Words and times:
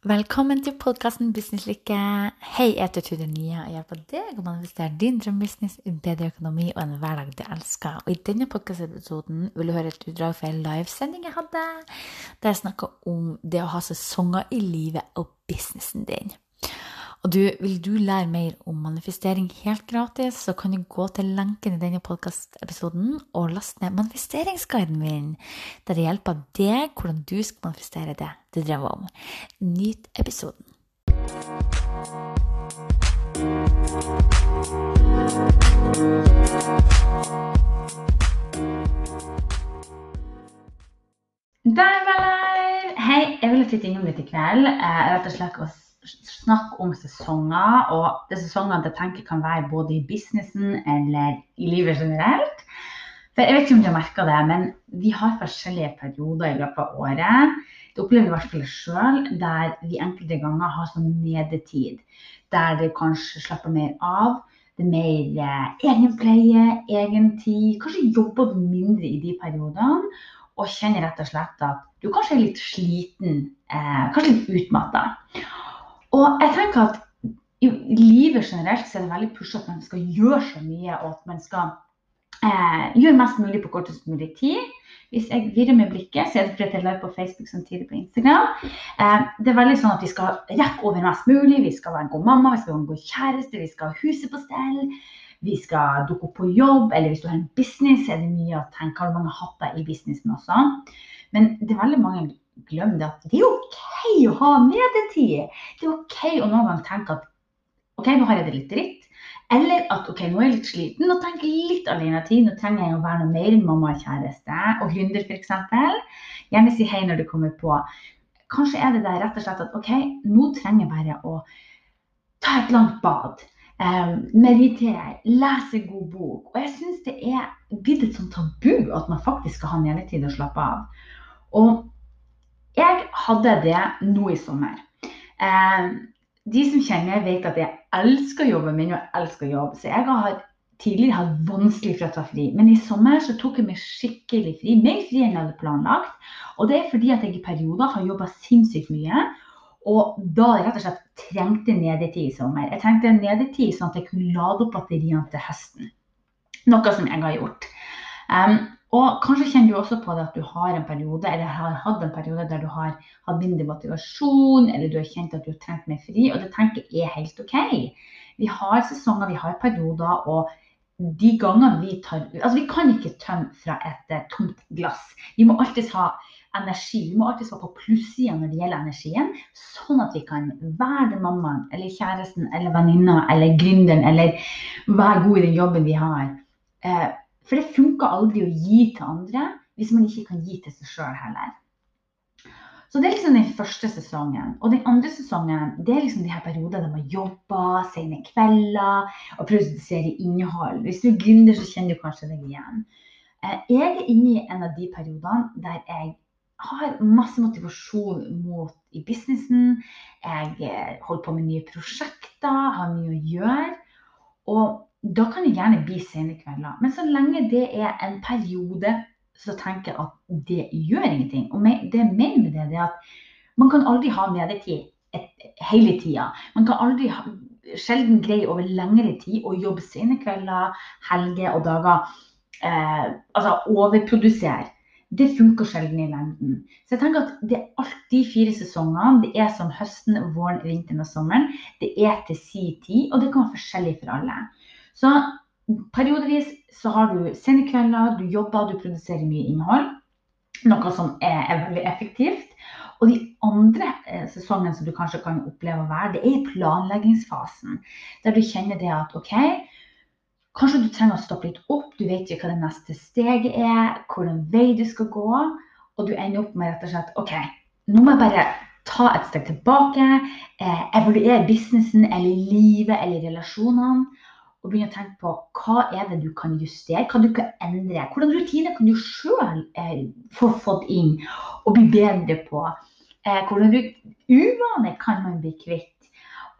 Velkommen 0.00 0.62
til 0.64 0.72
podkasten 0.80 1.34
Businesslykke. 1.36 1.96
Hei, 2.56 2.70
jeg 2.70 2.86
heter 2.86 3.02
Tude 3.04 3.26
Nia 3.28 3.66
og 3.66 3.74
hjelper 3.74 3.98
deg 4.08 4.38
å 4.40 4.44
manifestere 4.46 4.96
din 4.96 5.18
drømmebusiness, 5.20 5.74
bedre 6.00 6.30
økonomi 6.30 6.70
og 6.70 6.80
en 6.80 6.94
hverdag 7.02 7.34
du 7.36 7.42
elsker. 7.44 7.98
Og 8.06 8.08
I 8.08 8.16
denne 8.30 8.48
podkastepisoden 8.48 9.50
vil 9.52 9.68
du 9.68 9.74
høre 9.76 9.92
et 9.92 10.06
utdrag 10.08 10.32
fra 10.38 10.48
en 10.48 10.62
livesending 10.64 11.28
jeg 11.28 11.36
hadde, 11.36 11.66
der 12.40 12.48
jeg 12.54 12.62
snakker 12.62 13.12
om 13.12 13.34
det 13.44 13.60
å 13.60 13.68
ha 13.74 13.84
sesonger 13.84 14.48
i 14.56 14.62
livet 14.64 15.20
og 15.20 15.34
businessen 15.52 16.08
din. 16.08 16.32
Og 17.20 17.32
du, 17.34 17.40
vil 17.60 17.76
du 17.84 17.90
lære 18.00 18.28
mer 18.32 18.54
om 18.68 18.78
manifestering 18.80 19.50
helt 19.60 19.84
gratis, 19.90 20.38
så 20.40 20.54
kan 20.56 20.72
du 20.72 20.80
gå 20.88 21.04
til 21.12 21.34
lenken 21.36 21.74
i 21.76 21.80
denne 21.82 22.00
podkastepisoden 22.00 23.18
og 23.36 23.50
laste 23.52 23.82
ned 23.84 23.92
manifesteringsguiden 23.98 24.96
min, 24.98 25.34
der 25.84 25.98
det 25.98 26.06
hjelper 26.06 26.40
deg 26.56 26.94
hvordan 26.96 27.20
du 27.28 27.42
skal 27.44 27.68
manifestere 27.68 28.16
det 28.16 28.30
du 28.54 28.62
drømmer 28.64 28.88
om. 28.88 29.06
Nyt 29.60 30.08
episoden. 30.16 30.64
Der 41.64 42.00
var 42.08 42.18
live! 42.24 42.96
Hei, 42.96 43.38
jeg 43.42 43.50
ville 43.52 43.68
titte 43.68 43.92
innom 43.92 44.08
litt 44.08 44.24
i 44.24 44.28
kveld. 44.32 44.72
Eh, 44.72 45.06
rett 45.12 45.28
og 45.28 45.36
slett 45.36 45.89
å 46.00 46.10
snakke 46.10 46.78
om 46.82 46.94
sesonger. 46.96 47.92
Og 47.96 48.30
det 48.30 48.40
sesongene 48.40 48.88
jeg 48.88 48.96
tenker 48.98 49.26
kan 49.28 49.44
være 49.44 49.68
både 49.72 49.98
i 49.98 50.04
businessen 50.08 50.80
eller 50.88 51.40
i 51.60 51.70
livet 51.70 52.00
generelt. 52.00 52.64
For 53.34 53.46
jeg 53.46 53.56
vet 53.56 53.68
ikke 53.68 53.76
om 53.76 53.82
du 53.84 53.88
har 53.88 53.98
merka 53.98 54.24
det, 54.26 54.38
men 54.48 54.64
vi 55.02 55.12
har 55.14 55.36
forskjellige 55.40 55.94
perioder 56.00 56.50
i 56.50 56.58
løpet 56.58 56.80
av 56.82 57.04
året. 57.04 57.60
Det 57.94 58.02
opplever 58.04 58.30
i 58.30 58.32
hvert 58.34 58.50
fall 58.52 58.64
sjøl, 58.66 59.20
der 59.40 59.76
vi 59.84 60.00
enkelte 60.02 60.40
ganger 60.42 60.74
har 60.76 60.90
sånn 60.90 61.12
nedetid. 61.22 62.00
Der 62.54 62.80
du 62.80 62.88
kanskje 62.96 63.42
slapper 63.44 63.72
mer 63.74 63.94
av. 64.00 64.40
Det 64.78 64.86
er 64.86 64.90
mer 64.90 65.46
eh, 65.46 65.86
egenpleie, 65.92 66.66
egentid. 66.88 67.78
Kanskje 67.82 68.10
jobber 68.16 68.54
du 68.54 68.60
mindre 68.64 69.06
i 69.06 69.18
de 69.22 69.36
periodene 69.42 70.08
og 70.60 70.68
kjenner 70.68 71.04
rett 71.06 71.20
og 71.22 71.28
slett 71.28 71.64
at 71.64 71.84
du 72.00 72.08
kanskje 72.12 72.36
er 72.36 72.42
litt 72.42 72.60
sliten, 72.60 73.42
eh, 73.72 74.06
kanskje 74.14 74.32
litt 74.32 74.54
utmatta. 74.62 75.04
Og 76.16 76.42
jeg 76.42 76.56
tenker 76.56 76.80
at 76.88 77.00
i 77.60 77.68
livet 77.98 78.46
generelt 78.48 78.88
så 78.88 78.98
er 78.98 79.04
det 79.04 79.12
veldig 79.12 79.30
pusha 79.36 79.60
at 79.60 79.68
man 79.68 79.82
skal 79.84 80.02
gjøre 80.16 80.40
så 80.48 80.62
mye, 80.64 80.96
og 80.96 81.08
at 81.10 81.26
man 81.28 81.40
skal 81.44 81.74
eh, 82.46 82.86
gjøre 82.96 83.18
mest 83.18 83.38
mulig 83.42 83.60
på 83.62 83.72
kortest 83.74 84.06
mulig 84.08 84.32
tid. 84.38 84.60
Hvis 85.10 85.28
jeg 85.30 85.52
virrer 85.54 85.76
med 85.76 85.90
blikket, 85.90 86.30
så 86.30 86.40
er 86.40 86.46
det 86.46 86.56
fordi 86.56 86.78
jeg 86.78 86.86
er 86.94 87.00
på 87.02 87.12
Facebook 87.16 87.48
samtidig 87.50 87.88
på 87.88 87.98
Instagram. 87.98 88.48
Eh, 88.64 89.22
det 89.44 89.52
er 89.52 89.60
veldig 89.60 89.78
sånn 89.80 89.96
at 89.96 90.04
vi 90.06 90.12
skal 90.12 90.40
rekke 90.50 90.86
over 90.86 91.04
mest 91.04 91.30
mulig. 91.30 91.62
Vi 91.66 91.72
skal 91.76 91.96
være 91.96 92.08
en 92.08 92.12
god 92.14 92.28
mamma, 92.30 92.54
vi 92.54 92.62
skal 92.62 92.74
være 92.74 92.82
en 92.82 92.90
god 92.92 93.08
kjæreste, 93.12 93.64
vi 93.64 93.72
skal 93.74 93.92
ha 93.92 94.00
huset 94.02 94.32
på 94.32 94.42
stell. 94.46 94.94
Vi 95.40 95.56
skal 95.56 96.04
dukke 96.08 96.28
opp 96.28 96.36
på 96.36 96.50
jobb, 96.52 96.92
eller 96.92 97.12
hvis 97.12 97.22
du 97.22 97.30
har 97.30 97.38
en 97.38 97.48
business, 97.56 98.08
er 98.08 98.20
det 98.20 98.28
mye 98.28 98.58
å 98.60 98.66
tenke. 98.76 99.00
Har 99.00 99.12
du 99.12 99.18
mange 99.18 99.36
hatter 99.36 99.76
i 99.76 99.84
businessen 99.86 100.34
også? 100.36 100.58
Men 101.32 101.54
det 101.60 101.72
er 101.72 101.80
veldig 101.80 102.00
mange 102.02 102.26
glem 102.68 102.96
det 103.00 103.08
at 103.08 103.26
det 103.30 103.40
er 103.40 103.48
OK 103.48 103.78
å 104.28 104.36
ha 104.40 104.52
nedetid. 104.66 105.60
Det 105.80 105.88
er 105.88 105.92
OK 105.94 106.18
å 106.38 106.48
noen 106.48 106.68
gang 106.70 106.82
tenke 106.86 107.16
at 107.16 107.28
OK, 108.00 108.08
nå 108.16 108.26
har 108.28 108.40
jeg 108.40 108.48
det 108.48 108.56
litt 108.56 108.70
dritt. 108.72 109.08
Eller 109.52 109.84
at 109.92 110.08
OK, 110.08 110.22
nå 110.30 110.40
er 110.40 110.46
jeg 110.46 110.54
litt 110.54 110.68
sliten, 110.70 111.08
nå 111.10 111.18
tenker 111.22 111.48
jeg 111.48 111.68
litt 111.68 111.90
alenetid. 111.90 112.46
Nå 112.46 112.54
trenger 112.60 112.86
jeg 112.86 112.96
å 112.96 113.02
være 113.04 113.24
noe 113.24 113.34
mer 113.34 113.50
enn 113.50 113.66
mamma 113.66 113.92
og 113.92 114.04
kjæreste 114.04 114.60
og 114.80 114.94
gründer 114.94 115.26
f.eks. 115.26 115.50
Gjerne 116.54 116.74
si 116.76 116.86
hei 116.88 117.02
når 117.06 117.20
du 117.20 117.26
kommer 117.28 117.52
på. 117.60 117.76
Kanskje 118.50 118.80
er 118.82 118.94
det 118.94 119.04
der 119.04 119.20
rett 119.22 119.36
og 119.38 119.44
slett 119.44 119.62
at 119.62 119.74
OK, 119.78 119.90
nå 120.26 120.50
trenger 120.56 120.86
jeg 120.86 120.92
bare 120.92 121.18
å 121.26 121.40
ta 122.42 122.60
et 122.62 122.72
langt 122.74 123.00
bad. 123.04 123.42
Um, 123.80 124.26
meditere, 124.36 125.20
lese 125.24 125.80
god 125.86 126.08
bok. 126.12 126.50
Og 126.52 126.58
jeg 126.60 126.72
syns 126.76 127.04
det 127.06 127.14
er 127.30 127.46
blitt 127.80 128.02
et 128.04 128.16
sånt 128.16 128.34
tabu 128.34 128.90
at 128.92 129.06
man 129.08 129.22
faktisk 129.24 129.60
skal 129.60 129.74
ha 129.74 129.78
nedetid 129.84 130.26
og 130.28 130.34
slappe 130.34 130.60
av. 130.62 131.06
Og 131.56 131.86
jeg 132.78 133.02
hadde 133.26 133.56
det 133.64 133.82
nå 134.06 134.30
i 134.30 134.38
sommer. 134.38 134.78
Eh, 135.40 135.90
de 136.50 136.62
som 136.70 136.84
kjenner, 136.84 137.24
vet 137.24 137.46
at 137.48 137.58
jeg 137.58 137.76
elsker 137.96 138.48
jobben 138.48 138.78
min 138.78 138.94
og 138.96 139.18
elsker 139.18 139.50
jobb. 139.50 139.76
Så 139.78 139.90
jeg 139.90 140.06
har 140.06 140.40
tidligere 140.80 141.18
hatt 141.18 141.36
vanskelig 141.48 141.98
for 141.98 142.08
å 142.08 142.14
ta 142.14 142.24
fri. 142.30 142.48
Men 142.56 142.70
i 142.72 142.78
sommer 142.88 143.20
så 143.24 143.36
tok 143.40 143.60
jeg 143.60 143.68
meg 143.68 143.80
skikkelig 143.80 144.56
fri. 144.62 144.78
Mer 144.80 145.04
fri 145.08 145.22
enn 145.22 145.34
jeg 145.34 145.40
hadde 145.42 145.60
planlagt. 145.60 146.32
Og 146.58 146.70
det 146.70 146.78
er 146.78 146.90
fordi 146.92 147.12
at 147.14 147.24
jeg 147.26 147.36
i 147.36 147.44
perioder 147.44 147.92
har 147.94 148.06
jobba 148.06 148.30
sinnssykt 148.46 148.92
mye. 148.94 149.28
Og 149.90 150.18
da 150.36 150.54
rett 150.58 150.76
og 150.76 150.84
slett 150.84 151.04
trengte 151.20 151.72
nedetid 151.76 152.28
i 152.28 152.36
sommer. 152.36 152.68
Jeg 152.68 152.82
trengte 152.82 153.14
nedetid 153.16 153.76
sånn 153.76 153.92
at 153.92 154.00
jeg 154.00 154.08
kunne 154.10 154.34
lade 154.36 154.66
opp 154.66 154.74
batteriene 154.76 155.24
til 155.32 155.44
høsten. 155.44 155.92
Noe 156.68 156.92
som 156.92 157.08
jeg 157.08 157.22
har 157.22 157.36
gjort. 157.36 157.68
Um, 158.30 158.60
og 158.94 159.20
kanskje 159.22 159.52
kjenner 159.52 159.70
du 159.70 159.78
også 159.78 160.00
på 160.04 160.14
det 160.18 160.24
at 160.28 160.38
du 160.38 160.42
har 160.42 160.74
en 160.74 160.86
periode, 160.86 161.26
eller 161.30 161.46
har 161.46 161.76
hatt 161.84 162.02
en 162.02 162.14
periode 162.14 162.48
der 162.50 162.62
du 162.62 162.66
har 162.70 162.96
hatt 163.28 163.38
mindre 163.38 163.66
motivasjon, 163.68 164.66
eller 164.70 164.90
du 164.90 164.98
har 164.98 165.06
kjent 165.06 165.36
at 165.36 165.44
du 165.44 165.52
har 165.52 165.60
trengt 165.62 165.86
mer 165.90 166.00
fri. 166.06 166.30
Og 166.32 166.40
det 166.42 166.50
tenker 166.56 166.88
jeg 166.90 167.06
er 167.06 167.14
helt 167.14 167.44
OK. 167.44 167.54
Vi 168.40 168.50
har 168.50 168.82
sesonger, 168.88 169.30
vi 169.30 169.38
har 169.38 169.60
perioder, 169.62 170.26
og 170.26 170.50
de 171.22 171.30
gangene 171.40 171.78
vi 171.80 172.00
tar 172.04 172.26
Altså, 172.42 172.56
vi 172.58 172.66
kan 172.68 172.90
ikke 172.92 173.14
tømme 173.22 173.54
fra 173.62 173.78
et 173.88 174.10
uh, 174.16 174.26
tomt 174.34 174.58
glass. 174.76 175.14
Vi 175.36 175.46
må 175.46 175.56
alltid 175.62 175.88
ha 175.94 176.10
energi. 176.58 177.12
Vi 177.12 177.16
må 177.16 177.30
alltid 177.30 177.46
være 177.52 177.62
på 177.62 177.72
plussida 177.78 178.34
når 178.34 178.50
det 178.50 178.58
gjelder 178.58 178.82
energien, 178.82 179.32
sånn 179.54 180.02
at 180.02 180.18
vi 180.18 180.24
kan 180.26 180.50
være 180.82 181.12
den 181.14 181.22
mammaen 181.22 181.68
eller 181.70 181.94
kjæresten 181.94 182.50
eller 182.50 182.74
venninna 182.74 183.22
eller 183.30 183.54
gründeren 183.60 184.02
eller 184.10 184.34
være 184.90 185.24
god 185.28 185.38
i 185.38 185.46
den 185.46 185.58
jobben 185.62 185.86
vi 185.86 185.96
har. 186.02 186.30
Uh, 186.84 187.08
for 187.50 187.58
det 187.58 187.74
funker 187.74 188.06
aldri 188.06 188.44
å 188.46 188.52
gi 188.54 188.84
til 188.94 189.08
andre 189.08 189.48
hvis 189.80 189.90
man 189.96 190.06
ikke 190.06 190.28
kan 190.28 190.44
gi 190.46 190.60
til 190.62 190.76
seg 190.76 190.92
sjøl 190.92 191.16
heller. 191.18 191.50
Så 192.90 192.98
det 192.98 193.06
er 193.06 193.14
liksom 193.14 193.36
den 193.38 193.52
første 193.54 193.88
sesongen. 193.90 194.56
Og 194.60 194.72
den 194.72 194.86
andre 194.90 195.10
sesongen 195.14 195.76
det 195.86 195.94
er 195.94 196.04
liksom 196.04 196.24
de 196.26 196.32
her 196.32 196.42
periodene 196.42 196.84
der 196.84 196.94
man 196.94 197.06
jobber, 197.10 197.84
sene 197.94 198.18
kvelder 198.26 199.10
og 199.38 199.46
produserer 199.46 200.10
innhold. 200.18 200.82
Hvis 200.86 201.02
du 201.02 201.12
er 201.12 201.20
gründer, 201.22 201.54
så 201.58 201.68
kjenner 201.68 201.94
du 201.94 202.02
kanskje 202.02 202.32
deg 202.32 202.42
igjen. 202.48 202.82
Eh, 203.46 203.56
jeg 203.70 203.86
er 203.86 204.10
inne 204.10 204.32
i 204.32 204.42
en 204.46 204.66
av 204.66 204.74
de 204.78 204.90
periodene 204.94 205.62
der 205.62 205.78
jeg 205.86 206.10
har 206.70 206.98
masse 207.00 207.40
motivasjon 207.40 208.26
mot 208.42 208.74
i 208.92 209.04
businessen. 209.06 209.80
Jeg 210.26 210.54
eh, 210.58 210.98
holder 211.06 211.24
på 211.24 211.36
med 211.38 211.46
nye 211.46 211.66
prosjekter, 211.70 212.62
har 212.78 212.94
mye 212.94 213.14
å 213.14 213.22
gjøre. 213.34 213.70
Og 214.50 214.66
da 215.02 215.24
kan 215.32 215.46
det 215.46 215.54
gjerne 215.56 215.84
bli 215.86 215.98
sene 216.04 216.36
kvelder. 216.36 216.76
Men 216.80 216.92
så 216.92 217.04
lenge 217.08 217.48
det 217.50 217.66
er 217.72 217.96
en 218.04 218.20
periode, 218.24 218.94
så 219.36 219.56
tenker 219.56 219.92
jeg 219.92 220.00
at 220.00 220.46
det 220.48 220.68
gjør 220.72 221.06
ingenting. 221.08 221.52
Og 221.52 221.64
det 221.64 222.02
jeg 222.02 222.12
mener 222.12 222.42
med 222.42 222.52
det, 222.52 222.78
er 222.78 222.88
at 222.90 223.12
man 223.56 223.70
kan 223.70 223.86
aldri 223.86 224.08
ha 224.12 224.26
medietid 224.32 224.90
hele 225.70 226.00
tida. 226.00 226.30
Man 226.54 226.66
kan 226.66 226.76
aldri 226.80 227.08
ha, 227.08 227.24
sjelden 227.76 228.20
greie 228.24 228.48
over 228.48 228.66
lengre 228.66 229.14
tid 229.22 229.46
å 229.46 229.54
jobbe 229.56 229.84
sene 229.84 230.18
kvelder, 230.20 230.76
helger 231.10 231.56
og 231.56 231.64
dager. 231.64 232.12
Eh, 232.60 233.06
altså 233.34 233.56
overprodusere. 233.72 234.68
Det 235.18 235.32
funker 235.34 235.66
sjelden 235.66 235.98
i 235.98 236.10
lengden. 236.10 236.58
Så 236.86 236.94
jeg 236.94 237.00
tenker 237.02 237.24
at 237.24 237.38
det 237.50 237.56
er 237.56 237.82
alt 237.82 238.02
de 238.12 238.20
fire 238.30 238.52
sesongene. 238.54 239.24
Det 239.24 239.32
er 239.42 239.48
som 239.56 239.72
høsten, 239.74 240.20
våren, 240.36 240.60
vinteren 240.62 241.02
og 241.02 241.08
sommeren. 241.08 241.48
Det 241.80 241.90
er 241.98 242.20
til 242.28 242.38
si 242.38 242.66
tid, 242.84 243.08
og 243.10 243.24
det 243.24 243.32
kan 243.32 243.48
være 243.48 243.56
forskjellig 243.56 243.96
for 244.02 244.12
alle. 244.20 244.36
Så 244.98 245.10
periodevis 245.94 246.48
så 246.80 246.92
har 246.94 247.14
du 247.14 247.32
sendekvelder, 247.34 248.16
du 248.18 248.26
jobber, 248.30 248.70
du 248.70 248.78
produserer 248.82 249.26
mye 249.26 249.48
innhold. 249.52 249.90
Noe 250.68 250.92
som 250.92 251.14
er, 251.24 251.66
veldig 251.66 251.84
effektivt. 251.88 252.56
Og 253.00 253.08
de 253.08 253.18
andre 253.46 253.94
eh, 254.06 254.26
sesongene 254.28 254.74
som 254.76 254.84
du 254.84 254.92
kanskje 254.96 255.22
kan 255.24 255.40
oppleve 255.48 255.84
å 255.84 255.88
være, 255.88 256.14
det 256.16 256.20
er 256.20 256.34
i 256.34 256.46
planleggingsfasen. 256.50 257.78
Der 258.24 258.36
du 258.36 258.42
kjenner 258.44 258.80
det 258.80 258.90
at 258.92 259.14
OK, 259.16 259.32
kanskje 260.58 260.82
du 260.82 260.90
trenger 260.92 261.16
å 261.16 261.22
stoppe 261.22 261.48
litt 261.48 261.62
opp. 261.72 261.94
Du 261.96 262.04
vet 262.08 262.28
ikke 262.28 262.44
hva 262.44 262.52
det 262.52 262.64
neste 262.64 262.96
steget 262.98 263.56
er, 263.56 264.02
hvordan 264.12 264.42
vei 264.52 264.74
du 264.76 264.84
skal 264.88 265.08
gå. 265.14 265.30
Og 265.96 266.08
du 266.08 266.12
ender 266.16 266.42
opp 266.42 266.52
med 266.58 266.74
rett 266.74 266.84
og 266.84 266.92
slett 266.92 267.16
OK, 267.20 267.32
nå 267.92 268.04
må 268.04 268.14
jeg 268.14 268.22
bare 268.26 268.44
ta 268.88 269.08
et 269.14 269.26
steg 269.30 269.48
tilbake. 269.48 270.10
Eh, 270.60 270.82
evaluere 271.00 271.46
businessen 271.48 272.04
eller 272.04 272.44
livet 272.52 272.98
eller 273.00 273.24
relasjonene 273.30 274.28
og 274.60 274.72
begynne 274.72 274.90
å 274.90 274.94
tenke 274.94 275.16
på 275.22 275.32
hva 275.56 275.86
er 275.96 276.08
det 276.10 276.20
du 276.22 276.30
kan 276.36 276.58
justere, 276.60 277.06
hva 277.08 277.20
du 277.22 277.30
kan 277.36 277.52
endre. 277.64 278.04
Hvordan 278.12 278.34
rutiner 278.36 278.76
kan 278.76 278.88
du 278.88 278.96
sjøl 278.98 279.62
eh, 279.80 280.02
få 280.36 280.50
fått 280.60 280.88
inn 280.92 281.14
og 281.64 281.76
bli 281.78 281.86
bedre 281.94 282.36
på. 282.48 282.66
Eh, 283.24 283.40
hvordan 283.48 283.72
uvaner 284.28 284.98
kan 285.00 285.22
man 285.24 285.40
bli 285.40 285.54
kvitt. 285.62 286.10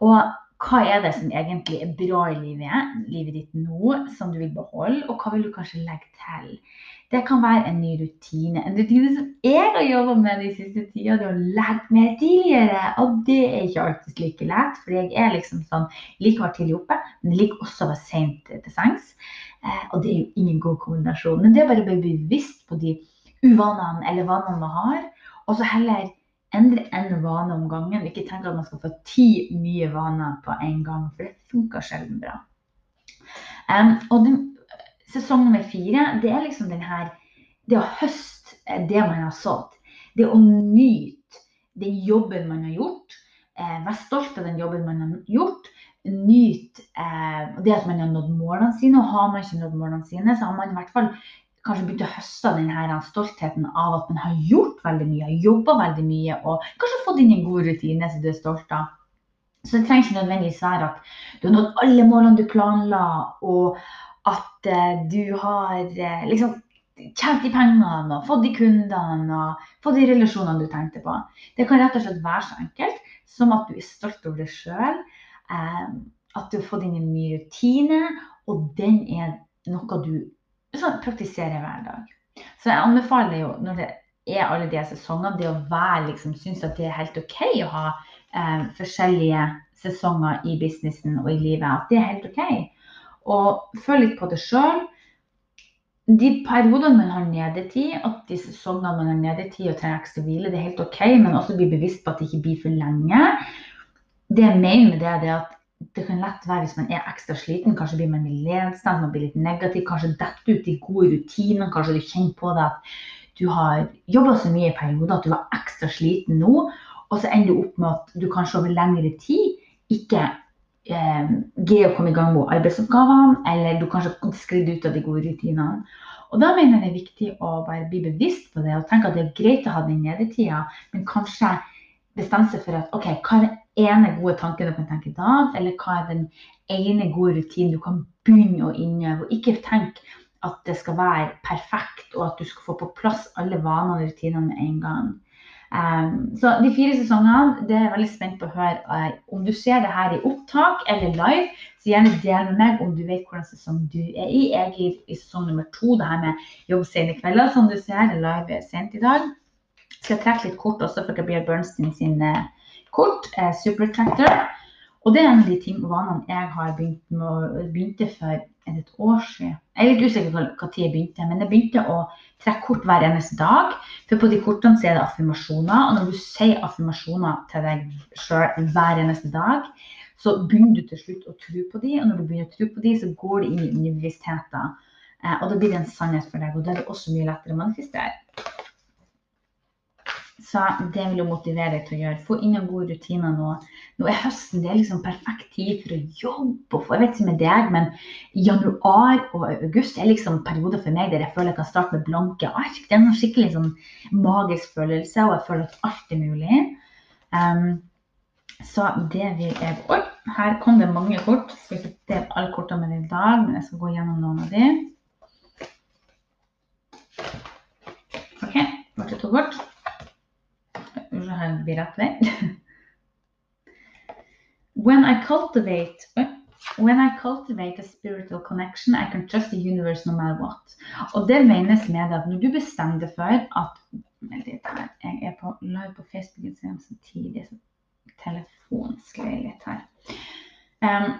Og 0.01 0.17
hva 0.61 0.83
er 0.85 1.01
det 1.01 1.11
som 1.17 1.31
egentlig 1.33 1.79
er 1.81 1.93
bra 1.97 2.27
i 2.29 2.37
livet, 2.37 2.95
livet 3.09 3.33
ditt 3.33 3.53
nå, 3.57 3.95
som 4.17 4.33
du 4.33 4.39
vil 4.41 4.51
beholde, 4.53 5.07
og 5.09 5.21
hva 5.21 5.33
vil 5.33 5.47
du 5.47 5.53
kanskje 5.55 5.81
legge 5.87 6.09
til? 6.19 6.51
Det 7.11 7.23
kan 7.27 7.41
være 7.43 7.65
en 7.67 7.79
ny 7.81 7.95
rutine. 7.99 8.61
En 8.63 8.77
rutine 8.77 9.09
som 9.15 9.25
jeg 9.43 9.71
har 9.75 9.83
jobba 9.83 10.13
med 10.21 10.43
de 10.43 10.51
siste 10.55 10.85
tida, 10.93 11.17
det 11.19 11.27
å 11.27 11.33
legge 11.57 11.95
mer 11.97 12.13
tidligere. 12.21 12.83
Og 13.03 13.17
det 13.27 13.39
er 13.47 13.65
ikke 13.65 13.87
alltid 13.87 14.21
like 14.23 14.47
lett, 14.53 14.79
for 14.83 14.95
jeg 14.95 15.09
er 15.19 15.33
liksom 15.33 15.65
sånn, 15.73 15.89
liker 16.23 16.47
å 16.47 16.53
tidlig 16.55 16.77
oppe, 16.77 16.99
men 17.25 17.35
liker 17.41 17.65
også 17.65 17.87
å 17.87 17.91
være 17.91 18.05
seint 18.13 18.53
til 18.53 18.77
sengs. 18.77 19.11
Eh, 19.65 19.83
og 19.91 20.05
det 20.05 20.13
er 20.13 20.21
jo 20.21 20.45
ingen 20.45 20.61
god 20.63 20.79
kombinasjon. 20.85 21.41
Men 21.43 21.57
det 21.57 21.65
er 21.65 21.73
bare 21.73 21.83
å 21.83 21.89
bli 21.89 22.15
bevisst 22.21 22.63
på 22.69 22.79
de 22.79 22.95
uvanene 23.41 24.05
eller 24.07 24.29
vanene 24.29 24.61
man 24.61 24.77
har, 24.77 25.05
og 25.49 25.57
så 25.57 25.67
heller 25.67 26.05
endre 26.55 26.85
en 26.91 27.21
vane 27.23 27.55
om 27.55 27.67
gangen. 27.71 28.05
Ikke 28.07 28.25
tenk 28.27 28.45
at 28.45 28.55
man 28.55 28.67
skal 28.67 28.81
få 28.83 28.93
ti 29.07 29.27
nye 29.55 29.89
vaner 29.93 30.39
på 30.45 30.55
en 30.61 30.83
gang, 30.87 31.09
for 31.15 31.27
det 31.27 31.51
funker 31.51 31.85
sjelden 31.85 32.21
bra. 32.23 32.39
Um, 33.71 33.95
og 34.11 34.25
den, 34.25 34.39
sesong 35.13 35.45
nummer 35.45 35.63
fire, 35.67 36.07
det 36.23 36.31
er 36.31 36.45
liksom 36.45 36.71
den 36.71 36.83
her 36.83 37.11
Det 37.69 37.77
å 37.77 37.89
høste 38.01 38.81
det 38.89 38.99
man 38.99 39.21
har 39.21 39.35
sådd. 39.35 39.75
Det 40.17 40.25
å 40.27 40.35
nyte 40.35 41.43
den 41.79 41.99
jobben 42.03 42.49
man 42.49 42.65
har 42.65 42.73
gjort. 42.73 43.15
Eh, 43.55 43.77
være 43.85 44.01
stolt 44.01 44.39
av 44.41 44.47
den 44.49 44.59
jobben 44.59 44.83
man 44.83 45.01
har 45.03 45.11
gjort. 45.29 45.69
Nyte 46.09 46.83
eh, 46.97 47.61
det 47.63 47.75
at 47.75 47.87
man 47.87 48.01
har 48.01 48.09
nådd 48.11 48.33
målene 48.33 48.73
sine. 48.81 48.99
Og 48.99 49.13
har 49.13 49.29
man 49.31 49.45
ikke 49.45 49.61
nådd 49.61 49.77
målene 49.77 50.09
sine, 50.09 50.35
så 50.35 50.49
har 50.49 50.57
man 50.57 50.73
i 50.73 50.79
hvert 50.79 50.91
fall 50.95 51.11
kanskje 51.67 51.85
begynt 51.85 52.05
å 52.05 52.13
høste 52.15 52.53
denne 52.57 53.01
stoltheten 53.05 53.67
av 53.77 53.99
at 53.99 54.09
man 54.09 54.21
har 54.23 54.39
gjort 54.49 54.81
veldig 54.85 55.07
mye, 55.11 55.35
jobba 55.43 55.77
veldig 55.81 56.05
mye 56.07 56.39
og 56.41 56.65
kanskje 56.81 57.03
fått 57.05 57.21
inn 57.21 57.35
en 57.35 57.45
god 57.45 57.69
rutine 57.69 58.09
som 58.09 58.23
du 58.23 58.31
er 58.31 58.37
stolt 58.37 58.73
av. 58.75 58.89
Så 59.61 59.77
det 59.77 59.85
trenger 59.85 60.07
ikke 60.07 60.17
nødvendigvis 60.17 60.63
være 60.63 60.87
at 60.87 61.11
du 61.41 61.47
har 61.47 61.53
nådd 61.53 61.83
alle 61.83 62.07
målene 62.09 62.39
du 62.39 62.47
planla, 62.49 63.05
og 63.45 63.77
at 64.29 64.69
uh, 64.69 65.03
du 65.11 65.35
har 65.37 65.83
uh, 65.85 66.23
liksom 66.29 66.55
tjent 67.17 67.45
de 67.45 67.51
pengene 67.53 68.17
og 68.17 68.25
fått 68.25 68.43
de 68.45 68.53
kundene 68.57 69.37
og 69.37 69.69
fått 69.85 69.99
de 69.99 70.07
relasjonene 70.09 70.65
du 70.65 70.69
tenkte 70.69 71.01
på. 71.05 71.13
Det 71.57 71.67
kan 71.69 71.81
rett 71.81 71.97
og 71.97 72.05
slett 72.05 72.25
være 72.25 72.47
så 72.47 72.57
enkelt 72.65 73.13
som 73.29 73.53
at 73.53 73.69
du 73.69 73.77
er 73.77 73.85
stolt 73.85 74.25
over 74.25 74.41
deg 74.41 74.49
sjøl. 74.53 74.99
Um, 75.51 76.01
at 76.37 76.49
du 76.49 76.57
har 76.57 76.67
fått 76.67 76.85
inn 76.87 76.97
en 76.97 77.13
ny 77.13 77.35
rutine, 77.35 78.01
og 78.49 78.69
den 78.77 79.01
er 79.13 79.35
noe 79.69 79.97
du 80.05 80.13
sånn, 80.79 81.01
jeg 81.03 81.31
hver 81.35 81.83
dag. 81.87 82.13
Så 82.61 82.71
jeg 82.71 82.79
anbefaler 82.79 83.41
jo, 83.41 83.49
når 83.59 83.81
det 83.81 83.89
er 84.29 84.45
alle 84.45 84.69
de 84.71 84.83
sesongene, 84.87 85.37
det 85.39 85.49
å 85.49 85.57
være 85.71 86.11
liksom, 86.11 86.35
synes 86.37 86.63
at 86.63 86.77
det 86.77 86.87
er 86.87 86.97
helt 86.99 87.17
OK 87.17 87.39
å 87.65 87.71
ha 87.73 87.85
eh, 87.91 88.63
forskjellige 88.77 89.47
sesonger 89.81 90.45
i 90.45 90.57
businessen 90.61 91.19
og 91.23 91.31
i 91.31 91.39
livet. 91.41 91.67
At 91.67 91.91
det 91.91 91.99
er 91.99 92.09
helt 92.11 92.27
OK. 92.29 92.41
Og 93.31 93.81
følg 93.85 94.05
litt 94.05 94.17
på 94.19 94.29
det 94.31 94.39
sjøl. 94.41 94.85
De 96.11 96.31
periodene 96.47 96.97
man 96.97 97.11
har 97.13 97.25
nedetid, 97.29 97.99
at 98.03 98.23
de 98.27 98.37
sesongene 98.39 98.95
man 98.97 99.11
har 99.11 99.19
nedetid 99.19 99.71
og 99.71 99.77
trenger 99.79 100.01
ekstra 100.01 100.23
hvile, 100.25 100.49
det 100.51 100.59
er 100.59 100.69
helt 100.69 100.81
OK, 100.83 100.99
men 101.21 101.37
også 101.37 101.55
bli 101.59 101.69
bevisst 101.71 102.03
på 102.03 102.13
at 102.13 102.21
det 102.21 102.29
ikke 102.29 102.43
blir 102.47 102.63
for 102.63 102.79
lenge. 102.81 103.21
Det 104.31 104.43
jeg 104.43 104.59
mener 104.59 104.89
med 104.89 104.99
det, 105.03 105.11
er 105.11 105.35
at 105.37 105.57
det 105.95 106.05
kan 106.07 106.21
lett 106.21 106.45
være 106.47 106.65
hvis 106.65 106.77
man 106.77 106.91
er 106.91 107.07
ekstra 107.09 107.35
sliten, 107.37 107.75
kanskje 107.77 108.01
blir 108.01 108.11
man 108.11 108.27
ledstemt, 108.27 109.01
man 109.03 109.11
blir 109.13 109.27
litt 109.27 109.39
negativ, 109.39 109.85
kanskje 109.87 110.13
detter 110.19 110.53
ut 110.53 110.67
de 110.67 110.77
gode 110.83 111.09
rutinene, 111.15 111.71
kanskje 111.73 111.97
du 111.97 112.05
kjenner 112.05 112.35
på 112.39 112.53
det 112.57 112.67
at 112.67 112.93
du 113.39 113.47
har 113.49 113.87
jobba 114.11 114.35
så 114.37 114.51
mye 114.53 114.69
i 114.69 114.77
perioder 114.77 115.15
at 115.15 115.25
du 115.25 115.33
var 115.33 115.57
ekstra 115.57 115.89
sliten 115.89 116.41
nå, 116.43 116.67
og 117.11 117.19
så 117.19 117.31
ender 117.31 117.51
du 117.51 117.63
opp 117.63 117.81
med 117.81 117.89
at 117.91 118.13
du 118.21 118.29
kanskje 118.31 118.61
over 118.61 118.75
lengre 118.75 119.11
tid 119.23 119.57
ikke 119.91 120.21
eh, 120.87 121.33
greier 121.57 121.89
å 121.89 121.95
komme 121.97 122.13
i 122.13 122.15
gang 122.15 122.31
med 122.35 122.53
arbeidsoppgavene, 122.55 123.41
eller 123.51 123.81
du 123.81 123.87
kanskje 123.91 124.33
sklidd 124.39 124.69
ut 124.71 124.87
av 124.87 124.95
de 124.95 125.03
gode 125.05 125.25
rutinene. 125.27 125.83
Og 126.31 126.39
da 126.39 126.53
mener 126.55 126.77
jeg 126.77 126.81
det 126.81 126.89
er 126.89 126.99
viktig 126.99 127.29
å 127.43 127.49
bare 127.67 127.89
bli 127.91 128.05
bevisst 128.05 128.53
på 128.53 128.63
det 128.63 128.77
og 128.77 128.85
tenke 128.87 129.09
at 129.09 129.17
det 129.17 129.25
er 129.25 129.33
greit 129.35 129.67
å 129.67 129.75
ha 129.75 129.83
den 129.87 129.99
nedetida, 130.05 130.63
men 130.93 131.03
kanskje 131.09 131.57
bestemme 132.15 132.47
seg 132.51 132.63
for 132.63 132.77
at 132.77 132.95
OK, 132.95 133.09
hva 133.25 133.39
er 133.39 133.47
den 133.47 133.57
ene 133.79 134.15
gode 134.19 134.37
tanken 134.39 134.67
du 134.67 134.75
kan 134.75 134.87
tenke 134.89 135.11
i 135.11 135.17
dag, 135.17 135.55
eller 135.55 135.77
hva 135.79 136.01
er 136.01 136.09
den 136.09 136.25
ene 136.71 137.11
gode 137.13 137.37
rutinen 137.39 137.75
du 137.75 137.79
kan 137.79 138.03
begynne 138.27 138.67
å 138.69 138.75
innøve, 138.75 139.25
og 139.25 139.33
ikke 139.35 139.59
tenk 139.65 140.01
at 140.45 140.57
det 140.65 140.75
skal 140.79 140.97
være 140.97 141.27
perfekt, 141.45 142.15
og 142.15 142.25
at 142.31 142.39
du 142.39 142.47
skal 142.49 142.71
få 142.71 142.77
på 142.79 142.93
plass 142.97 143.27
alle 143.37 143.61
vanene 143.61 143.99
og 143.99 144.07
rutinene 144.07 144.47
med 144.49 144.63
en 144.63 144.79
gang. 144.81 145.11
Um, 145.71 146.15
så 146.35 146.57
de 146.59 146.73
fire 146.75 146.97
sesongene, 146.99 147.61
det 147.67 147.77
er 147.77 147.85
jeg 147.85 147.91
veldig 147.93 148.07
spent 148.11 148.41
på 148.41 148.47
å 148.49 148.55
høre 148.57 148.81
uh, 148.91 149.13
om 149.31 149.45
du 149.47 149.53
ser 149.55 149.79
det 149.79 149.91
her 149.93 150.17
i 150.17 150.23
opptak 150.27 150.81
eller 150.91 151.13
live. 151.15 151.45
Så 151.79 151.93
gjerne 151.93 152.17
del 152.25 152.49
med 152.49 152.57
meg 152.59 152.81
om 152.83 152.91
du 152.97 153.05
vet 153.07 153.23
hvordan 153.29 153.45
sesong 153.47 153.85
du 153.93 154.01
er 154.01 154.27
i. 154.27 154.49
Jeg 154.51 154.73
er 154.73 154.97
i 155.07 155.15
sesong 155.15 155.47
nummer 155.47 155.69
to, 155.77 155.95
det 156.01 156.09
her 156.09 156.19
med 156.25 156.43
jobb 156.73 156.83
sene 156.89 157.15
kvelder, 157.21 157.53
som 157.55 157.71
du 157.71 157.77
ser. 157.79 158.17
live 158.19 158.59
sent 158.67 158.97
i 158.99 159.03
dag 159.05 159.29
skal 160.01 160.17
jeg 160.17 160.23
trekke 160.25 160.49
litt 160.49 160.59
kort 160.59 160.83
også 160.83 161.05
for 161.05 161.15
Gabriel 161.15 161.45
Bernstein 161.47 161.93
sine 161.95 162.33
kort. 162.95 163.29
er 163.37 163.53
Super 163.63 163.91
Tractor. 163.95 164.47
Og 165.01 165.15
det 165.15 165.21
er 165.21 165.31
en 165.31 165.39
av 165.41 165.47
de 165.49 165.57
ting, 165.57 165.79
vanene 165.81 166.27
jeg 166.29 166.49
har 166.55 166.73
begynt 166.77 167.01
med, 167.09 167.71
begynte 167.73 168.07
for 168.19 168.35
et 168.69 168.91
år 169.01 169.23
siden. 169.31 169.55
Jeg 169.77 169.87
er 169.87 169.95
litt 169.95 170.11
usikker 170.11 170.33
på 170.33 170.43
når 170.43 170.75
jeg 170.77 170.91
begynte, 170.93 171.25
men 171.25 171.41
jeg 171.41 171.49
begynte 171.49 171.85
å 171.89 171.95
trekke 172.43 172.67
kort 172.67 172.85
hver 172.85 173.07
eneste 173.07 173.37
dag. 173.39 173.73
For 174.09 174.21
på 174.21 174.29
de 174.29 174.41
kortene 174.45 174.77
så 174.77 174.91
er 174.91 174.99
det 174.99 175.07
affirmasjoner. 175.07 175.87
Og 175.87 175.97
når 175.97 176.11
du 176.11 176.19
sier 176.21 176.61
affirmasjoner 176.67 177.41
til 177.49 177.65
deg 177.65 178.21
sjøl 178.27 178.69
hver 178.75 179.01
eneste 179.01 179.33
dag, 179.33 179.71
så 180.21 180.37
begynner 180.45 180.77
du 180.77 180.91
til 180.91 181.01
slutt 181.01 181.27
å 181.31 181.37
tro 181.41 181.65
på 181.71 181.81
de, 181.81 181.97
og 181.97 182.09
når 182.11 182.19
du 182.19 182.25
begynner 182.29 182.49
å 182.49 182.55
tro 182.55 182.69
på 182.69 182.83
de, 182.83 182.95
så 183.01 183.09
går 183.23 183.41
det 183.41 183.47
inn 183.49 183.61
i 183.63 183.69
underbevisstheten. 183.71 184.75
Eh, 185.23 185.37
og 185.39 185.47
da 185.49 185.57
blir 185.57 185.73
det 185.73 185.79
en 185.79 185.93
sannhet 185.97 186.27
for 186.29 186.43
deg, 186.43 186.53
og 186.53 186.65
da 186.65 186.75
er 186.75 186.81
det 186.83 186.89
også 186.93 187.15
mye 187.15 187.25
lettere 187.29 187.57
å 187.57 187.61
manifestere. 187.63 188.60
Så 190.41 190.61
det 190.93 191.03
vil 191.11 191.19
jo 191.21 191.27
motivere 191.27 191.75
deg 191.75 191.83
til 191.85 191.97
å 191.97 192.01
gjøre. 192.01 192.23
Få 192.25 192.37
inn 192.41 192.55
noen 192.55 192.69
gode 192.69 192.95
rutiner 192.95 193.33
nå. 193.35 193.51
Nå 194.01 194.07
er 194.09 194.17
høsten 194.23 194.63
det 194.63 194.71
er 194.71 194.79
liksom 194.79 195.03
perfekt 195.05 195.51
tid 195.53 195.83
for 195.83 195.93
å 195.93 195.99
jobbe. 196.21 196.81
Jeg 196.81 197.01
vet 197.03 197.13
ikke 197.15 197.27
med 197.27 197.39
deg, 197.41 197.69
men 197.75 197.89
januar 198.47 199.21
og 199.37 199.45
august 199.51 199.99
er 200.01 200.09
liksom 200.09 200.41
perioder 200.47 200.81
for 200.81 200.95
meg 200.95 201.13
der 201.13 201.25
jeg 201.25 201.33
føler 201.35 201.51
jeg 201.51 201.59
kan 201.59 201.69
starte 201.69 201.97
med 201.97 202.07
blanke 202.09 202.49
ark. 202.49 202.81
Det 202.87 202.97
er 202.97 203.03
en 203.03 203.17
skikkelig 203.19 203.51
sånn 203.53 203.71
magisk 204.25 204.73
følelse, 204.77 205.27
og 205.27 205.35
jeg 205.35 205.45
føler 205.49 205.67
at 205.67 205.79
alt 205.91 206.15
er 206.15 206.23
mulig. 206.23 206.61
Um, 207.31 207.67
så 208.65 208.89
det 209.13 209.33
vil 209.39 209.53
jeg 209.53 209.77
Oi, 209.93 210.01
her 210.37 210.57
kom 210.63 210.81
det 210.81 210.89
mange 210.93 211.19
kort. 211.25 211.53
Skal 211.65 211.79
ikke 211.79 211.95
dele 212.09 212.27
alle 212.35 212.53
kortene 212.55 212.89
deg 212.89 213.05
i 213.05 213.11
dag, 213.11 213.45
men 213.45 213.59
jeg 213.59 213.67
skal 213.69 213.83
gå 213.83 213.93
gjennom 213.95 214.23
noen 214.23 214.41
av 214.45 214.49
de. 214.53 214.71
OK, 218.41 218.57
ble 218.97 219.21
to 219.21 219.29
kort? 219.29 219.70
Rett 221.41 221.97
vei. 221.97 222.11
when 224.73 225.05
I 225.05 225.23
cultivate 225.25 226.07
When 226.77 226.99
I 226.99 227.17
cultivate 227.17 227.79
a 227.79 227.83
spiritual 227.83 228.39
connection, 228.39 228.93
I 228.93 229.09
can 229.11 229.27
trust 229.27 229.49
the 229.49 229.57
universe 229.57 230.05
no 230.05 230.13
matter 230.13 230.37
what. 230.41 230.75
Og 231.13 231.27
det 231.27 231.47
menes 231.47 231.89
med 231.89 232.13
at 232.13 232.27
når 232.29 232.39
du 232.39 232.51
bestemmer 232.53 232.99
deg 232.99 233.09
for 233.15 233.33
at 233.61 233.81
Jeg 235.01 235.19
er 235.23 235.33
på 235.41 235.55
live 235.61 235.93
på 235.95 236.03
Facebook 236.11 236.57
samtidig, 236.61 237.47
så 237.49 237.55
telefonen 238.23 238.99
sklei 239.01 239.39
litt 239.41 239.63
her. 239.65 239.81
Um, 240.85 241.13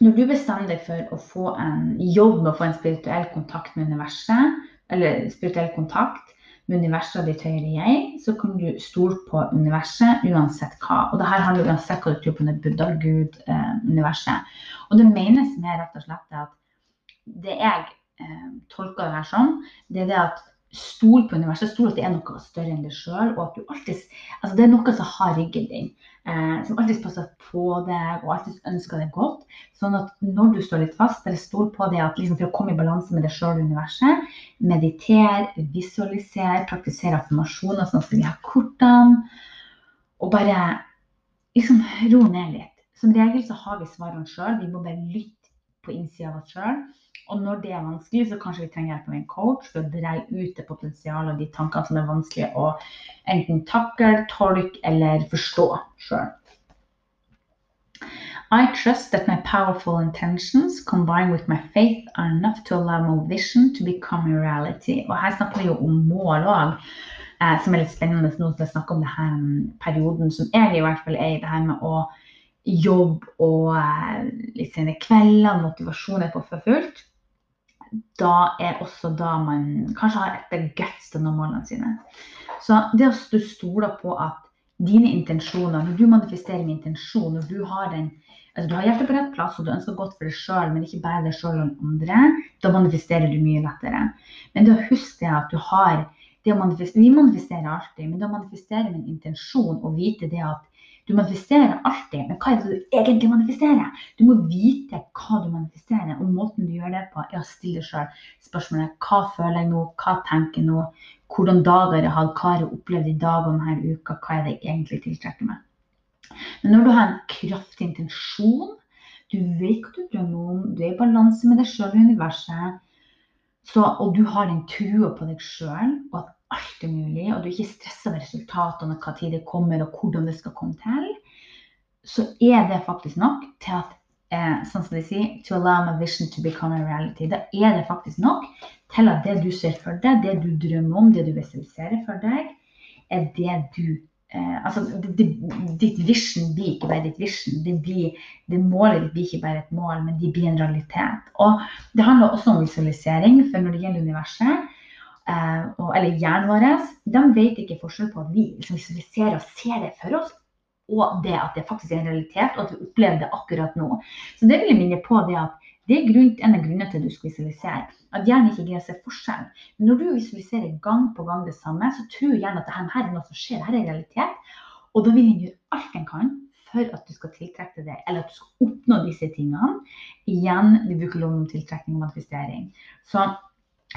når 0.00 0.14
du 0.16 0.26
bestemmer 0.30 0.70
deg 0.70 0.84
for 0.86 1.10
å 1.10 1.18
få 1.18 1.54
en 1.58 1.96
jobb 1.98 2.38
med 2.44 2.52
å 2.52 2.56
få 2.56 2.68
en 2.68 2.78
spirituell 2.78 3.26
kontakt 3.34 3.76
med 3.76 3.90
universet, 3.90 4.62
eller 4.90 5.26
spirituell 5.34 5.72
kontakt, 5.74 6.30
universet 6.76 7.26
ditt 7.26 7.42
høyere 7.44 7.72
jeg, 7.74 8.00
så 8.24 8.34
kan 8.38 8.56
du 8.60 8.66
stole 8.82 9.18
på 9.28 9.42
universet 9.54 10.24
uansett 10.28 10.76
hva. 10.84 11.08
Og 11.10 11.20
det 11.20 11.28
her 11.30 11.44
handler 11.46 11.70
uansett 11.72 12.04
hva 12.04 12.14
du 12.14 12.20
tror 12.22 12.36
på, 12.38 12.46
det 12.46 12.58
Buddha, 12.64 12.90
Gud, 13.02 13.40
eh, 13.46 13.72
universet. 13.88 14.52
Og 14.90 15.00
det 15.00 15.08
menes 15.10 15.56
med 15.58 15.80
rett 15.80 15.98
og 15.98 16.06
slett 16.06 16.38
at 16.44 16.54
det 17.44 17.56
jeg 17.58 17.88
eh, 18.22 18.46
tolker 18.72 19.06
det 19.08 19.18
her 19.18 19.28
som, 19.30 19.58
det 19.90 20.04
er 20.04 20.10
det 20.12 20.20
at 20.20 20.44
stol 20.70 21.24
på 21.28 21.36
universet. 21.36 21.72
Stol 21.72 21.90
at 21.90 21.96
det 21.98 22.04
er 22.06 22.12
noe 22.14 22.40
større 22.42 22.70
enn 22.70 22.84
deg 22.84 22.94
sjøl, 22.94 23.32
og 23.34 23.58
at 23.58 23.88
Altså 23.90 24.56
det 24.56 24.64
er 24.64 24.70
noe 24.70 24.94
som 24.94 25.08
har 25.16 25.34
ryggen 25.38 25.66
din. 25.70 25.88
Eh, 26.28 26.56
som 26.66 26.78
alltid 26.78 27.00
passer 27.02 27.26
på 27.50 27.64
deg 27.88 28.22
og 28.22 28.34
alltid 28.34 28.58
ønsker 28.70 29.02
deg 29.02 29.10
godt. 29.14 29.46
Sånn 29.78 29.96
at 29.98 30.12
når 30.22 30.54
du 30.54 30.60
står 30.62 30.84
litt 30.84 30.98
fast, 30.98 31.26
eller 31.26 31.40
stol 31.40 31.70
på 31.74 31.88
det 31.90 32.02
at 32.04 32.18
liksom 32.20 32.38
for 32.38 32.50
å 32.50 32.54
komme 32.54 32.74
i 32.74 32.78
balanse 32.78 33.14
med 33.14 33.26
deg 33.26 33.34
sjøl 33.34 33.56
og 33.56 33.64
universet, 33.66 34.28
mediter, 34.72 35.48
visualiser, 35.74 36.66
praktisere 36.70 37.18
affirmasjoner 37.18 37.88
sånn 37.90 38.04
som 38.04 38.16
vi 38.18 38.26
har 38.28 38.38
kortene, 38.46 39.24
og 40.20 40.34
bare 40.34 40.60
liksom 41.56 41.80
ro 42.12 42.24
ned 42.28 42.58
litt. 42.58 42.76
Som 43.00 43.14
regel 43.16 43.42
så 43.46 43.56
har 43.56 43.80
vi 43.80 43.88
svarene 43.88 44.28
sjøl, 44.28 44.60
vi 44.60 44.68
må 44.68 44.84
bare 44.84 45.00
lytte 45.00 45.48
på 45.80 45.94
innsida 45.96 46.30
av 46.30 46.42
oss 46.42 46.52
sjøl. 46.52 46.82
Og 47.30 47.42
når 47.42 47.60
det 47.62 47.72
er 47.72 47.86
vanskelig, 47.86 48.26
så 48.28 48.38
kanskje 48.42 48.64
vi 48.64 48.72
trenger 48.74 48.94
hjelp 48.94 49.08
av 49.08 49.14
en 49.14 49.26
coach 49.30 49.68
for 49.70 49.84
å 49.84 49.90
dreie 49.92 50.26
ut 50.30 50.56
det 50.56 50.66
potensialet 50.66 51.34
og 51.34 51.38
de 51.38 51.46
tankene 51.54 51.86
som 51.86 52.00
er 52.00 52.08
vanskelig 52.08 52.48
å 52.58 52.72
enten 53.30 53.62
takle, 53.70 54.24
tolke 54.32 54.82
eller 54.90 55.22
forstå 55.30 55.66
sjøl. 56.08 56.32
I 58.52 58.66
trust 58.74 59.12
that 59.12 59.28
my 59.28 59.36
powerful 59.44 60.00
intentions 60.00 60.80
combined 60.80 61.30
with 61.30 61.46
my 61.46 61.60
faith 61.72 62.08
are 62.16 62.30
enough 62.30 62.64
to 62.64 62.74
allow 62.74 62.98
my 63.00 63.28
vision 63.28 63.72
to 63.74 63.84
become 63.84 64.32
a 64.32 64.40
reality. 64.40 65.04
Og 65.08 65.14
her 65.16 65.36
snakker 65.36 65.60
vi 65.60 65.68
jo 65.68 65.76
om 65.78 66.00
mål 66.08 66.48
òg, 66.50 66.72
eh, 67.38 67.60
som 67.62 67.74
er 67.74 67.84
litt 67.84 67.94
spennende 67.94 68.32
nå 68.40 68.48
til 68.56 68.66
å 68.66 68.72
snakke 68.72 68.96
om 68.96 69.04
det 69.04 69.12
her 69.12 69.36
mm, 69.36 69.68
perioden 69.84 70.34
som 70.34 70.50
jeg 70.50 70.74
i 70.74 70.82
hvert 70.82 71.04
fall 71.04 71.14
er 71.14 71.36
i 71.36 71.38
det 71.44 71.52
her 71.52 71.62
med 71.68 71.86
å 71.86 72.00
jobbe 72.66 73.30
og 73.38 73.70
eh, 73.78 74.26
litt 74.58 74.74
sene 74.74 74.96
kvelder, 74.98 75.62
motivasjon 75.62 76.26
er 76.26 76.34
på 76.34 76.42
for 76.50 76.66
fullt. 76.66 77.04
Da 78.20 78.34
er 78.62 78.78
også 78.84 79.10
da 79.18 79.36
man 79.42 79.64
kanskje 79.98 80.22
har 80.22 80.36
etter 80.38 80.68
guts 80.78 81.10
til 81.10 81.20
å 81.20 81.24
nå 81.24 81.32
målene 81.38 81.66
sine. 81.66 81.96
Så 82.62 82.78
det 82.94 83.08
å 83.08 83.16
du 83.32 83.40
stoler 83.42 83.96
på 84.02 84.14
at 84.20 84.46
dine 84.80 85.10
intensjoner, 85.12 85.82
når 85.84 85.96
du 85.98 86.06
manifesterer 86.08 86.62
med 86.64 86.78
intensjon, 86.78 87.34
når 87.36 87.48
du 87.50 87.64
har 87.68 87.90
den 87.94 88.10
altså 88.56 88.68
du 88.68 88.74
har 88.74 88.86
hjertet 88.88 89.08
på 89.08 89.14
rett 89.14 89.34
plass 89.34 89.58
og 89.60 89.66
du 89.66 89.72
ønsker 89.72 89.94
godt 89.98 90.16
for 90.18 90.26
deg 90.26 90.34
sjøl, 90.36 90.72
men 90.74 90.86
ikke 90.86 91.02
bare 91.04 91.22
deg 91.26 91.36
sjøl 91.38 91.60
og 91.62 91.84
andre, 91.86 92.22
da 92.64 92.72
manifesterer 92.74 93.30
du 93.30 93.38
mye 93.42 93.62
lettere. 93.62 94.00
Men 94.54 94.66
det 94.66 94.74
å 94.74 94.88
huske 94.88 95.28
at 95.30 95.52
du 95.52 95.58
har 95.70 96.02
det 96.44 96.54
å 96.54 96.58
manifestere, 96.58 97.04
Vi 97.04 97.10
manifesterer 97.14 97.68
alltid, 97.68 98.08
men 98.08 98.18
det 98.18 98.26
å 98.26 98.32
manifestere 98.32 98.88
med 98.88 99.02
en 99.02 99.14
intensjon 99.14 99.76
og 99.76 99.96
vite 99.96 100.28
det 100.30 100.40
at 100.40 100.64
du 101.08 101.14
manifesterer 101.16 101.78
alltid, 101.88 102.26
men 102.28 102.38
hva 102.38 102.52
er 102.52 102.60
det 102.60 102.70
du 102.70 102.96
egentlig 102.96 103.30
manifesterer? 103.30 104.02
Du 104.18 104.24
må 104.28 104.36
vite 104.50 105.00
hva 105.16 105.40
du 105.44 105.48
manifesterer, 105.52 106.18
og 106.18 106.34
måten 106.34 106.68
du 106.68 106.76
gjør 106.76 106.92
det 106.94 107.06
på, 107.14 107.24
er 107.24 107.40
å 107.40 107.46
stille 107.46 107.80
deg 107.80 107.88
sjøl 107.88 108.10
spørsmålet 108.50 109.06
hva 109.06 109.22
føler 109.36 109.62
jeg 109.62 109.70
nå, 109.72 109.86
hva 110.02 110.18
tenker 110.28 110.62
jeg 110.62 110.68
nå, 110.68 110.84
hvordan 111.30 111.62
dager 111.66 112.02
jeg 112.02 112.14
hatt, 112.16 112.34
hva 112.36 112.52
har 112.52 112.64
jeg 112.64 112.72
opplevd 112.76 113.10
i 113.10 113.16
dag 113.24 113.48
og 113.48 113.58
denne 113.58 113.94
uka, 113.96 114.18
hva 114.20 114.36
er 114.36 114.44
det 114.46 114.54
jeg 114.56 114.62
egentlig 114.74 115.00
tiltrekker 115.06 115.50
meg. 115.50 115.64
Men 116.62 116.76
når 116.76 116.84
du 116.84 116.92
har 116.94 117.06
en 117.06 117.18
kraftig 117.30 117.88
intensjon, 117.88 118.76
du 119.30 119.38
vet 119.60 119.84
hva 119.84 119.94
du 119.96 120.06
drømmer 120.12 120.54
om, 120.54 120.62
du 120.74 120.84
er 120.84 120.92
i 120.92 120.98
balanse 120.98 121.48
med 121.48 121.60
deg 121.62 121.70
sjøl 121.70 121.90
og 121.92 122.00
universet, 122.02 122.80
så, 123.70 123.84
og 124.02 124.16
du 124.16 124.24
har 124.26 124.48
den 124.50 124.64
trua 124.70 125.12
på 125.16 125.28
deg 125.28 125.42
sjøl, 125.44 125.96
og 126.10 126.22
at 126.22 126.30
alt 126.54 126.84
er 126.84 126.92
mulig, 126.92 127.28
og 127.34 127.44
du 127.44 127.50
ikke 127.50 127.68
stressa 127.68 128.12
med 128.12 128.24
resultatene, 128.24 128.98
hva 129.02 129.14
tid 129.18 129.36
det 129.36 129.44
kommer, 129.48 129.84
og 129.84 129.94
hvordan 129.96 130.26
det 130.28 130.36
skal 130.38 130.54
komme 130.56 130.76
til, 130.82 131.08
så 132.04 132.26
er 132.42 132.66
det 132.70 132.82
faktisk 132.86 133.18
nok 133.20 133.44
til 133.62 133.76
at 133.78 133.96
eh, 134.34 134.60
sånn 134.70 134.84
som 134.86 134.96
de 134.96 135.02
sier, 135.06 135.32
to 135.46 135.56
allow 135.58 135.84
my 135.86 135.96
vision 136.00 136.30
to 136.32 136.42
become 136.44 136.76
a 136.76 136.82
reality. 136.84 137.28
Da 137.30 137.44
er 137.52 137.76
det 137.76 137.88
faktisk 137.88 138.20
nok 138.22 138.46
til 138.94 139.10
at 139.12 139.26
det 139.26 139.40
du 139.44 139.50
ser 139.54 139.76
for 139.82 139.98
deg, 140.02 140.22
det 140.24 140.38
du 140.44 140.52
drømmer 140.62 141.02
om, 141.02 141.10
det 141.14 141.26
du 141.28 141.34
visualiserer 141.36 142.00
for 142.06 142.22
deg, 142.22 142.54
er 143.10 143.26
det 143.36 143.56
du 143.76 143.84
eh, 144.34 144.58
altså, 144.64 144.86
Ditt 145.80 145.98
vision 146.06 146.52
blir 146.54 146.76
ikke 146.76 146.90
bare 146.90 147.04
ditt 147.08 147.18
vision. 147.22 147.62
Det, 147.66 147.76
blir, 147.84 148.18
det 148.50 148.60
målet 148.62 149.06
ditt 149.06 149.14
blir 149.14 149.28
ikke 149.28 149.44
bare 149.46 149.64
et 149.64 149.72
mål, 149.74 150.04
men 150.06 150.18
det 150.22 150.32
blir 150.34 150.50
en 150.50 150.60
realitet. 150.60 151.32
Og 151.42 151.62
Det 151.94 152.06
handler 152.06 152.30
også 152.30 152.54
om 152.54 152.62
visualisering, 152.64 153.42
for 153.50 153.62
når 153.62 153.76
det 153.76 153.82
gjelder 153.84 154.06
universet, 154.06 154.69
og, 155.78 155.90
eller 155.96 156.18
hjernen 156.20 156.50
vår, 156.50 156.84
de 157.14 157.22
vet 157.36 157.58
ikke 157.62 157.80
forskjell 157.82 158.12
på 158.12 158.24
at 158.24 158.34
vi 158.34 158.46
liksom 158.58 158.78
visualiserer 158.78 159.38
og 159.38 159.48
ser 159.58 159.82
det 159.84 159.94
for 160.00 160.20
oss, 160.20 160.34
og 160.90 161.22
det 161.24 161.36
at 161.38 161.56
det 161.56 161.66
faktisk 161.68 161.92
er 161.92 162.02
en 162.02 162.10
realitet, 162.10 162.56
og 162.56 162.64
at 162.64 162.72
vi 162.74 162.86
opplever 162.86 163.20
det 163.22 163.30
akkurat 163.36 163.76
nå. 163.78 163.88
Så 164.38 164.48
det 164.50 164.58
vil 164.60 164.72
jeg 164.72 164.80
minne 164.80 165.00
på 165.06 165.22
det 165.28 165.38
at 165.38 165.70
det 165.90 165.96
er 165.96 166.10
grunn, 166.10 166.34
en 166.38 166.54
av 166.54 166.62
grunnene 166.62 166.86
til 166.90 167.00
at 167.00 167.06
du 167.06 167.14
skal 167.14 167.30
visualisere. 167.30 167.80
At 168.14 168.26
hjernen 168.26 168.52
ikke 168.52 168.66
greier 168.66 168.82
å 168.82 168.86
se 168.86 168.94
forskjell. 169.06 169.46
Men 169.78 169.90
når 169.90 169.98
du 169.98 170.04
visualiserer 170.08 170.76
gang 170.84 171.08
på 171.16 171.24
gang 171.26 171.42
det 171.46 171.56
samme, 171.56 171.88
så 171.96 172.04
tror 172.14 172.36
hjernen 172.36 172.60
at 172.60 172.68
dette 172.68 173.00
er 173.00 173.10
noe 173.10 173.24
som 173.26 173.38
skjer, 173.38 173.64
dette 173.64 173.80
er 173.80 173.88
realitet. 173.88 174.54
Og 174.94 175.06
da 175.06 175.14
vil 175.14 175.26
den 175.26 175.42
gjøre 175.44 175.58
alt 175.76 175.96
den 175.96 176.06
kan 176.06 176.30
for 176.70 176.86
at 176.94 177.06
du 177.06 177.14
skal 177.16 177.32
tiltrekke 177.34 177.82
det, 177.86 177.96
eller 178.06 178.22
at 178.22 178.30
du 178.30 178.36
skal 178.36 178.68
oppnå 178.68 179.00
disse 179.08 179.26
tingene. 179.34 179.80
Igjen, 180.30 180.76
vi 180.86 180.98
bruker 181.00 181.22
lov 181.24 181.34
om 181.40 181.48
tiltrekning 181.50 181.98
og 181.98 182.04
manifestering. 182.04 182.68
Så 183.10 183.24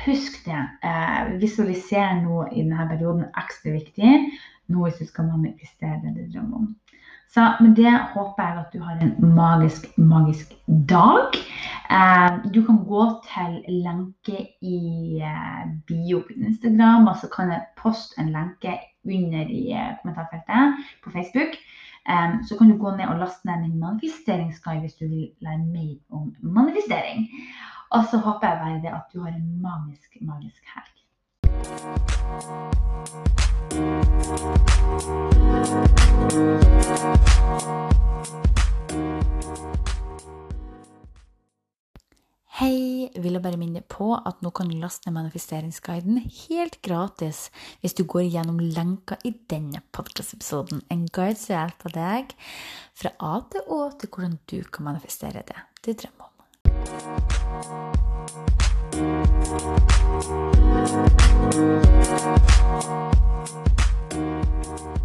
husk 0.02 0.46
det. 0.46 0.62
Eh, 0.84 1.34
visualiser 1.42 2.22
nå 2.24 2.48
i 2.52 2.64
denne 2.64 2.88
perioden 2.90 3.28
ekstra 3.38 3.76
viktig. 3.76 4.14
Nå 4.72 4.86
hvis 4.86 5.02
du 5.02 5.10
skal 5.10 5.30
manifestere 5.30 6.00
det 6.04 6.16
du 6.18 6.24
drømmer 6.34 6.64
om. 6.64 6.72
Så 7.34 7.48
med 7.62 7.74
det 7.76 7.92
håper 8.14 8.44
jeg 8.46 8.60
at 8.62 8.74
du 8.74 8.80
har 8.86 9.00
en 9.02 9.14
magisk, 9.36 9.88
magisk 9.98 10.54
dag. 10.90 11.34
Eh, 11.90 12.40
du 12.54 12.62
kan 12.66 12.84
gå 12.88 13.06
til 13.28 13.60
lenke 13.84 14.48
i 14.62 14.82
eh, 15.22 15.64
bio 15.88 16.22
på 16.28 16.38
Instagram, 16.38 17.08
og 17.08 17.18
så 17.22 17.30
kan 17.36 17.50
jeg 17.52 17.66
poste 17.78 18.22
en 18.22 18.34
lenke 18.34 18.78
under 19.06 19.50
i 19.50 19.64
kommentarfeltet 20.02 20.86
på 21.04 21.12
Facebook. 21.12 21.58
Så 22.48 22.58
kan 22.58 22.68
du 22.68 22.78
gå 22.78 22.92
ned 22.96 23.08
og 23.08 23.20
laste 23.20 23.48
ned 23.48 23.62
min 23.62 23.80
manifesteringsguide 23.80 24.80
hvis 24.84 24.96
du 25.00 25.06
vil 25.08 25.30
lære 25.40 25.58
mer 25.58 25.96
om 26.12 26.34
manifestering. 26.42 27.30
Og 27.94 28.06
så 28.10 28.18
håper 28.18 28.48
jeg 28.48 28.58
bare 28.62 28.82
det 28.82 28.90
at 28.90 29.12
du 29.14 29.20
har 29.22 29.30
en 29.30 29.50
magisk, 29.62 30.18
magisk 30.22 30.64
helg. 30.74 30.96
Hei, 42.54 43.10
vil 43.14 43.34
jeg 43.36 43.44
bare 43.44 43.60
minne 43.62 43.84
på 43.86 44.10
at 44.16 44.42
nå 44.42 44.50
kan 44.58 44.70
du 44.72 44.78
laste 44.82 45.10
ned 45.10 45.20
manifesteringsguiden 45.20 46.18
helt 46.24 46.80
gratis 46.86 47.52
hvis 47.84 47.94
du 47.98 48.08
går 48.10 48.26
gjennom 48.26 48.58
lenka 48.58 49.20
i 49.22 49.36
denne 49.54 49.84
podkastepisoden. 49.94 50.82
En 50.90 51.06
guide 51.14 51.38
som 51.38 51.60
hjelper 51.60 51.94
deg 52.00 52.34
fra 52.98 53.14
A 53.22 53.38
til 53.54 53.70
Å 53.70 53.84
til 54.00 54.10
hvordan 54.10 54.40
du 54.50 54.60
kan 54.66 54.90
manifestere 54.90 55.46
det 55.46 55.62
du 55.84 55.94
drømmer 55.94 56.26
om. 56.26 57.33
Thank 57.64 57.98
you. 64.98 65.03